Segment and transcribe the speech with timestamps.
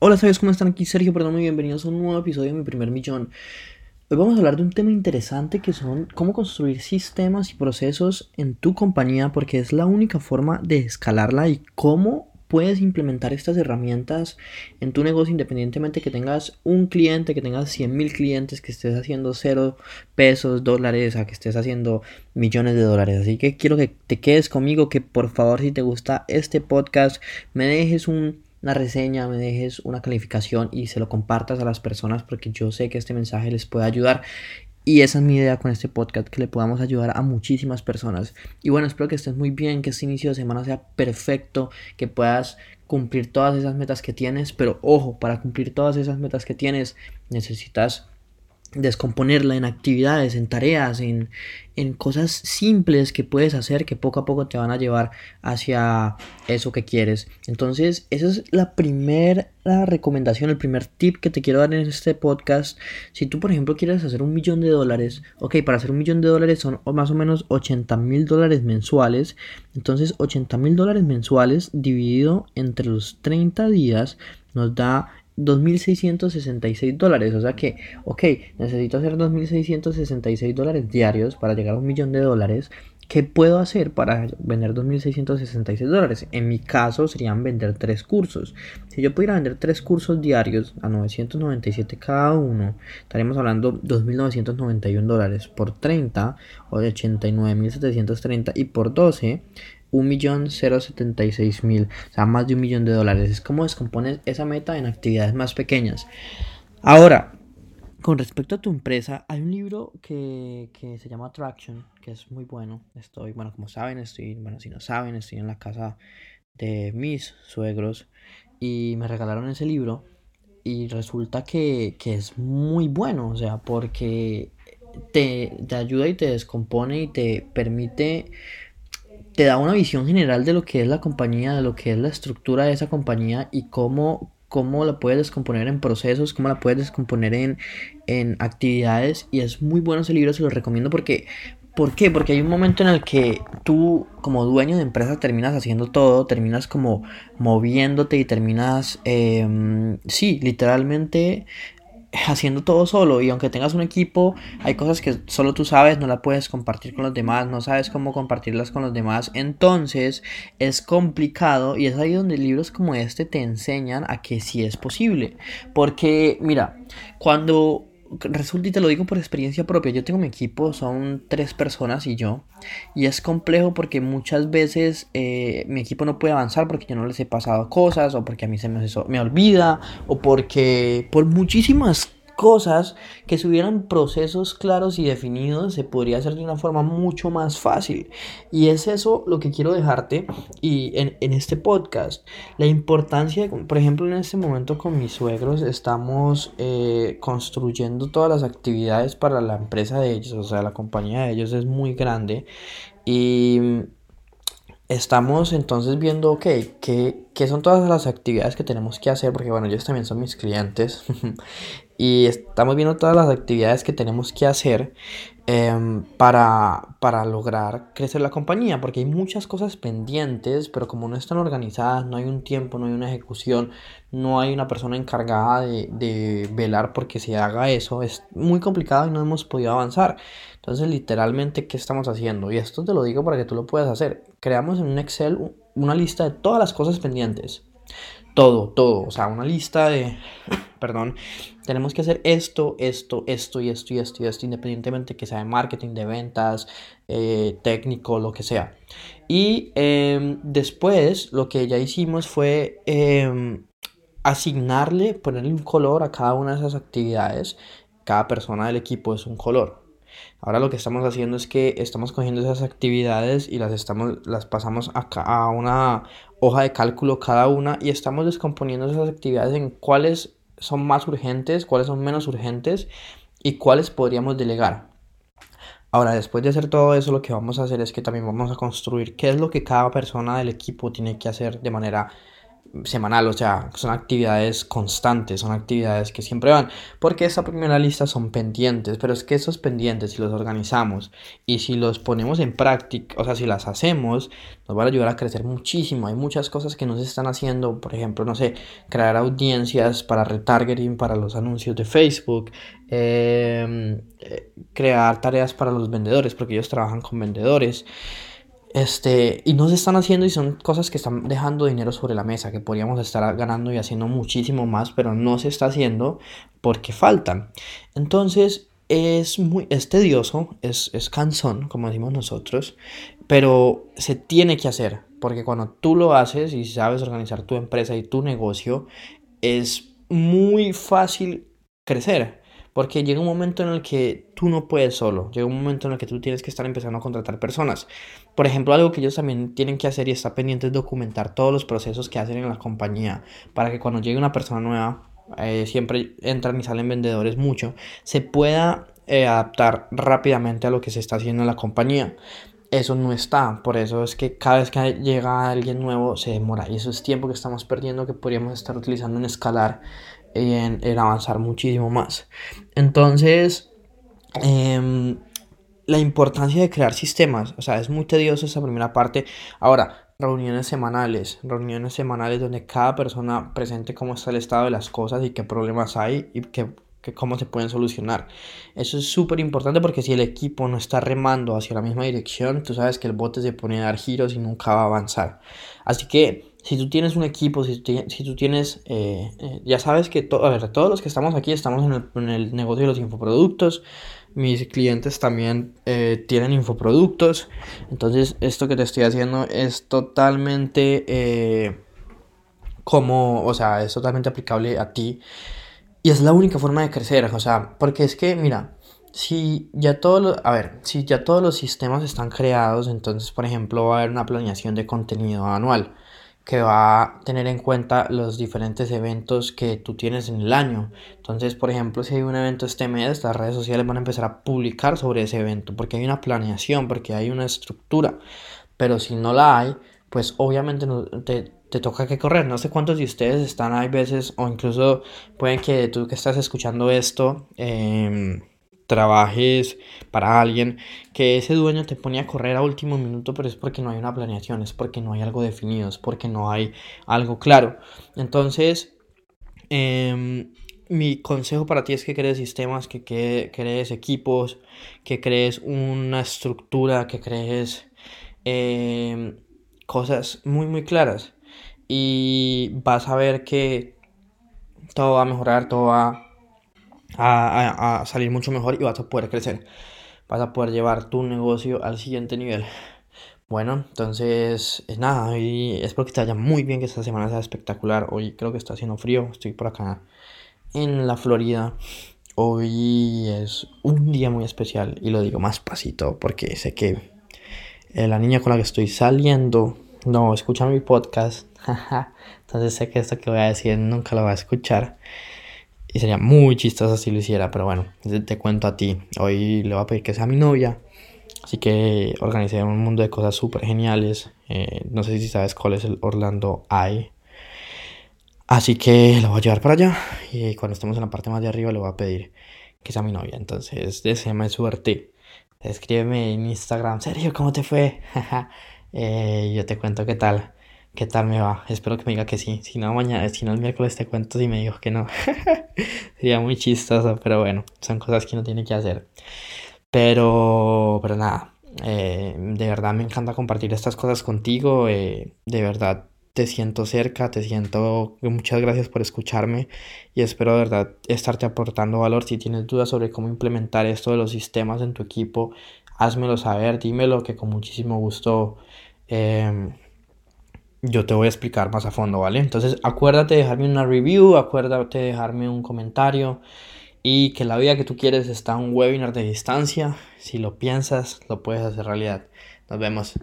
[0.00, 0.68] Hola, ¿sabes cómo están?
[0.68, 3.30] Aquí Sergio, perdón, muy bienvenidos a un nuevo episodio de Mi Primer Millón.
[4.08, 8.30] Hoy vamos a hablar de un tema interesante que son cómo construir sistemas y procesos
[8.36, 13.56] en tu compañía porque es la única forma de escalarla y cómo puedes implementar estas
[13.56, 14.36] herramientas
[14.80, 18.96] en tu negocio independientemente que tengas un cliente, que tengas 100 mil clientes, que estés
[18.96, 19.76] haciendo cero
[20.14, 22.02] pesos, dólares, a que estés haciendo
[22.34, 23.20] millones de dólares.
[23.20, 27.20] Así que quiero que te quedes conmigo, que por favor si te gusta este podcast
[27.52, 31.80] me dejes un una reseña, me dejes una calificación y se lo compartas a las
[31.80, 34.22] personas porque yo sé que este mensaje les puede ayudar.
[34.84, 38.34] Y esa es mi idea con este podcast, que le podamos ayudar a muchísimas personas.
[38.62, 42.08] Y bueno, espero que estés muy bien, que este inicio de semana sea perfecto, que
[42.08, 44.54] puedas cumplir todas esas metas que tienes.
[44.54, 46.96] Pero ojo, para cumplir todas esas metas que tienes
[47.28, 48.08] necesitas
[48.72, 51.30] descomponerla en actividades, en tareas, en,
[51.74, 56.16] en, cosas simples que puedes hacer que poco a poco te van a llevar hacia
[56.48, 57.28] eso que quieres.
[57.46, 59.48] Entonces, esa es la primera
[59.86, 62.78] recomendación, el primer tip que te quiero dar en este podcast.
[63.12, 66.20] Si tú, por ejemplo, quieres hacer un millón de dólares, ok, para hacer un millón
[66.20, 69.36] de dólares son más o menos 80 mil dólares mensuales.
[69.74, 74.18] Entonces, 80 mil dólares mensuales dividido entre los 30 días
[74.54, 77.34] nos da 2.666 dólares.
[77.34, 78.22] O sea que, ok,
[78.58, 82.70] necesito hacer 2.666 dólares diarios para llegar a un millón de dólares.
[83.08, 86.26] ¿Qué puedo hacer para vender 2.666 dólares?
[86.30, 88.54] En mi caso serían vender tres cursos.
[88.88, 95.48] Si yo pudiera vender tres cursos diarios a 997 cada uno, estaríamos hablando 2.991 dólares
[95.48, 96.36] por 30
[96.68, 99.40] o de 89.730 y por 12
[99.92, 103.30] 1.076.000, o sea, más de un millón de dólares.
[103.30, 106.06] Es como descompones esa meta en actividades más pequeñas.
[106.82, 107.32] Ahora,
[108.02, 112.30] con respecto a tu empresa, hay un libro que, que, se llama Traction, que es
[112.30, 112.84] muy bueno.
[112.94, 115.98] Estoy, bueno, como saben, estoy, bueno, si no saben, estoy en la casa
[116.54, 118.08] de mis suegros
[118.60, 120.04] y me regalaron ese libro
[120.64, 124.52] y resulta que, que es muy bueno, o sea, porque
[125.12, 128.30] te, te ayuda y te descompone y te permite
[129.38, 131.96] te da una visión general de lo que es la compañía, de lo que es
[131.96, 136.58] la estructura de esa compañía y cómo, cómo la puedes descomponer en procesos, cómo la
[136.58, 137.56] puedes descomponer en,
[138.08, 139.28] en actividades.
[139.30, 141.28] Y es muy bueno ese libro, se lo recomiendo porque
[141.76, 142.10] ¿Por qué?
[142.10, 146.26] Porque hay un momento en el que tú como dueño de empresa terminas haciendo todo,
[146.26, 147.04] terminas como
[147.38, 149.46] moviéndote y terminas, eh,
[150.08, 151.46] sí, literalmente
[152.12, 156.06] haciendo todo solo y aunque tengas un equipo, hay cosas que solo tú sabes, no
[156.06, 160.22] las puedes compartir con los demás, no sabes cómo compartirlas con los demás, entonces
[160.58, 164.76] es complicado y es ahí donde libros como este te enseñan a que sí es
[164.76, 165.36] posible,
[165.74, 166.78] porque mira,
[167.18, 167.87] cuando
[168.20, 172.06] resulta y te lo digo por experiencia propia, yo tengo mi equipo, son tres personas
[172.06, 172.44] y yo,
[172.94, 177.06] y es complejo porque muchas veces eh, mi equipo no puede avanzar porque yo no
[177.06, 181.24] les he pasado cosas, o porque a mí se me, me olvida, o porque por
[181.24, 182.94] muchísimas cosas
[183.26, 187.58] que si hubieran procesos claros y definidos se podría hacer de una forma mucho más
[187.58, 188.10] fácil.
[188.52, 190.24] Y es eso lo que quiero dejarte
[190.60, 192.24] y en, este podcast.
[192.56, 198.44] La importancia, por ejemplo, en este momento con mis suegros estamos eh, construyendo todas las
[198.48, 202.46] actividades para la empresa de ellos, o sea, la compañía de ellos es muy grande
[203.04, 203.60] y
[204.88, 206.46] estamos entonces viendo, ok,
[206.80, 209.32] ¿qué, ¿qué, son todas las actividades que tenemos que hacer?
[209.32, 211.04] Porque bueno, ellos también son mis clientes
[211.96, 214.92] y estamos viendo todas las actividades que tenemos que hacer
[215.46, 221.14] em, para, para, lograr crecer la compañía, porque hay muchas cosas pendientes, pero como no
[221.14, 223.70] están organizadas, no hay un tiempo, no hay una ejecución,
[224.10, 229.06] no hay una persona encargada de, de velar porque se haga eso, es muy complicado
[229.06, 230.16] y no hemos podido avanzar.
[230.56, 232.50] Entonces, literalmente, ¿qué estamos haciendo?
[232.50, 234.24] Y esto te lo digo para que tú lo puedas hacer.
[234.40, 235.38] Creamos en un Excel
[235.78, 237.64] una lista de todas las cosas pendientes
[238.38, 240.16] todo, todo, o sea, una lista de,
[240.78, 241.16] perdón,
[241.66, 245.38] tenemos que hacer esto, esto, esto y esto y esto y esto, independientemente que sea
[245.38, 246.68] de marketing, de ventas,
[247.08, 248.78] eh, técnico, lo que sea.
[249.26, 253.66] Y em, después lo que ya hicimos fue em,
[254.22, 257.58] asignarle, ponerle un color a cada una de esas actividades.
[258.04, 259.87] Cada persona del equipo es un color.
[260.40, 264.46] Ahora lo que estamos haciendo es que estamos cogiendo esas actividades y las, estamos, las
[264.46, 266.04] pasamos acá a una
[266.40, 271.66] hoja de cálculo cada una y estamos descomponiendo esas actividades en cuáles son más urgentes,
[271.66, 272.88] cuáles son menos urgentes
[273.42, 274.88] y cuáles podríamos delegar.
[275.90, 278.50] Ahora, después de hacer todo eso, lo que vamos a hacer es que también vamos
[278.50, 282.10] a construir qué es lo que cada persona del equipo tiene que hacer de manera
[282.84, 286.68] semanal, o sea, son actividades constantes, son actividades que siempre van,
[286.98, 291.10] porque esa primera lista son pendientes, pero es que esos pendientes, si los organizamos
[291.46, 294.30] y si los ponemos en práctica, o sea, si las hacemos,
[294.68, 296.06] nos van a ayudar a crecer muchísimo.
[296.08, 298.54] Hay muchas cosas que no se están haciendo, por ejemplo, no sé,
[298.88, 302.50] crear audiencias para retargeting, para los anuncios de Facebook,
[302.88, 307.84] em, eh, crear tareas para los vendedores, porque ellos trabajan con vendedores.
[308.74, 312.24] Este, y no se están haciendo y son cosas que están dejando dinero sobre la
[312.24, 316.18] mesa, que podríamos estar ganando y haciendo muchísimo más, pero no se está haciendo
[316.60, 317.50] porque faltan.
[317.94, 322.76] Entonces, es muy es tedioso, es, es cansón, como decimos nosotros,
[323.26, 327.96] pero se tiene que hacer, porque cuando tú lo haces y sabes organizar tu empresa
[327.96, 328.86] y tu negocio,
[329.42, 331.46] es muy fácil
[331.86, 332.37] crecer.
[332.78, 335.94] Porque llega un momento en el que tú no puedes solo, llega un momento en
[335.94, 337.88] el que tú tienes que estar empezando a contratar personas.
[338.36, 341.52] Por ejemplo, algo que ellos también tienen que hacer y está pendiente es documentar todos
[341.52, 345.66] los procesos que hacen en la compañía para que cuando llegue una persona nueva, eh,
[345.66, 351.00] siempre entran y salen vendedores mucho, se pueda eh, adaptar rápidamente a lo que se
[351.00, 352.14] está haciendo en la compañía.
[352.70, 356.68] Eso no está, por eso es que cada vez que llega alguien nuevo se demora
[356.68, 359.80] y eso es tiempo que estamos perdiendo que podríamos estar utilizando en escalar
[360.34, 362.28] y en, avanzar muchísimo más.
[362.74, 363.70] Entonces,
[364.42, 365.18] em,
[365.86, 369.24] la importancia de crear sistemas, o sea, es muy tedioso esa primera parte.
[369.60, 374.90] Ahora, reuniones semanales, reuniones semanales donde cada persona presente cómo está el estado de las
[374.90, 376.74] cosas y qué problemas hay y qué
[377.14, 378.28] cómo se pueden solucionar.
[378.74, 382.62] Eso es súper importante porque si el equipo no está remando hacia la misma dirección,
[382.62, 385.40] tú sabes que el bote se pone a dar giros y nunca va a avanzar.
[385.84, 390.08] Así que si tú tienes un equipo, si, si tú tienes, eh, eh, ya sabes
[390.08, 391.84] que ver, todos los que estamos aquí estamos
[392.14, 393.82] en el, negocio de los infoproductos.
[394.34, 397.48] Mis clientes también eh, tienen infoproductos.
[397.90, 401.76] Entonces esto que te estoy haciendo es totalmente
[402.84, 405.20] como, o sea, es totalmente aplicable a ti.
[406.02, 408.76] Y es la única forma de crecer, o sea, porque es que, mira,
[409.12, 413.44] si ya todos los, a ver, si ya todos los sistemas están creados, entonces, por
[413.44, 415.94] ejemplo, va a haber una planeación de contenido anual
[416.48, 420.90] que va a tener en cuenta los diferentes eventos que tú tienes en el año.
[421.16, 424.24] Entonces, por ejemplo, si hay un evento este mes, las redes sociales van a empezar
[424.24, 428.18] a publicar sobre ese evento, porque hay una planeación, porque hay una estructura.
[428.78, 429.76] Pero si no la hay,
[430.08, 430.86] pues obviamente
[431.26, 432.46] te, te toca que correr.
[432.46, 435.02] No sé cuántos de ustedes están, hay veces, o incluso
[435.38, 438.40] pueden que tú que estás escuchando esto, em,
[438.88, 439.78] trabajes
[440.10, 440.78] para alguien,
[441.12, 443.98] que ese dueño te pone a correr a último minuto, pero es porque no hay
[443.98, 446.72] una planeación, es porque no hay algo definido, es porque no hay
[447.06, 447.78] algo claro.
[448.16, 448.96] Entonces,
[449.68, 450.54] em,
[450.88, 454.58] mi consejo para ti es que crees sistemas, que, que crees equipos,
[455.04, 457.86] que crees una estructura, que crees
[458.44, 459.36] em,
[459.86, 461.34] cosas muy, muy claras
[461.88, 463.96] y vas a ver que
[464.94, 466.27] todo va a mejorar, todo va
[467.16, 469.66] a, salir mucho mejor y vas a poder crecer.
[470.28, 472.64] Vas a poder llevar tu negocio al siguiente nivel.
[473.48, 477.38] Bueno, entonces, es nada, y espero que te vaya muy bien, que esta semana sea
[477.38, 478.08] espectacular.
[478.10, 480.02] Hoy creo que está haciendo frío, estoy por acá
[480.74, 481.74] en la Florida.
[482.34, 487.10] Hoy es un día muy especial y lo digo más pasito porque sé que
[487.94, 491.48] eh, la niña con la que estoy saliendo no escucha mi podcast,
[492.42, 494.98] entonces sé que esto que voy a decir nunca lo va a escuchar.
[495.92, 497.86] Y sería muy chistoso si lo hiciera, pero bueno,
[498.26, 498.98] te cuento a ti.
[499.18, 500.78] Hoy le voy a pedir que sea mi novia.
[501.42, 504.30] Así que organicé un mundo de cosas súper geniales.
[504.48, 507.12] Eh, no sé si sabes cuál es el Orlando Eye.
[508.46, 509.98] Así que lo voy a llevar para allá.
[510.32, 512.32] Y cuando estemos en la parte más de arriba le voy a pedir
[512.82, 513.36] que sea mi novia.
[513.36, 515.12] Entonces, deseame suerte.
[515.60, 517.00] Escríbeme en Instagram.
[517.00, 518.00] Sergio, ¿cómo te fue?
[518.92, 520.54] Eh, yo te cuento qué tal,
[520.94, 521.64] qué tal me va.
[521.68, 522.60] Espero que me diga que sí.
[522.62, 525.06] Si no, mañana, si no el miércoles te cuento si me dijo que no.
[526.20, 529.08] Sería muy chistoso, pero bueno, son cosas que uno tiene que hacer.
[529.90, 531.54] Pero, pero nada,
[531.84, 534.88] eh, de verdad me encanta compartir estas cosas contigo.
[534.88, 538.16] Eh, de verdad te siento cerca, te siento.
[538.22, 539.68] Muchas gracias por escucharme
[540.14, 542.24] y espero de verdad estarte aportando valor.
[542.24, 545.52] Si tienes dudas sobre cómo implementar esto de los sistemas en tu equipo,
[545.96, 548.56] házmelo saber, dímelo que con muchísimo gusto
[549.08, 549.72] em,
[550.82, 552.38] yo te voy a explicar más a fondo, ¿vale?
[552.40, 556.40] Entonces acuérdate de dejarme una review, acuérdate de dejarme un comentario
[557.02, 559.96] y que la vida que tú quieres está un webinar de distancia.
[560.18, 562.26] Si lo piensas, lo puedes hacer realidad.
[562.68, 563.14] Nos vemos.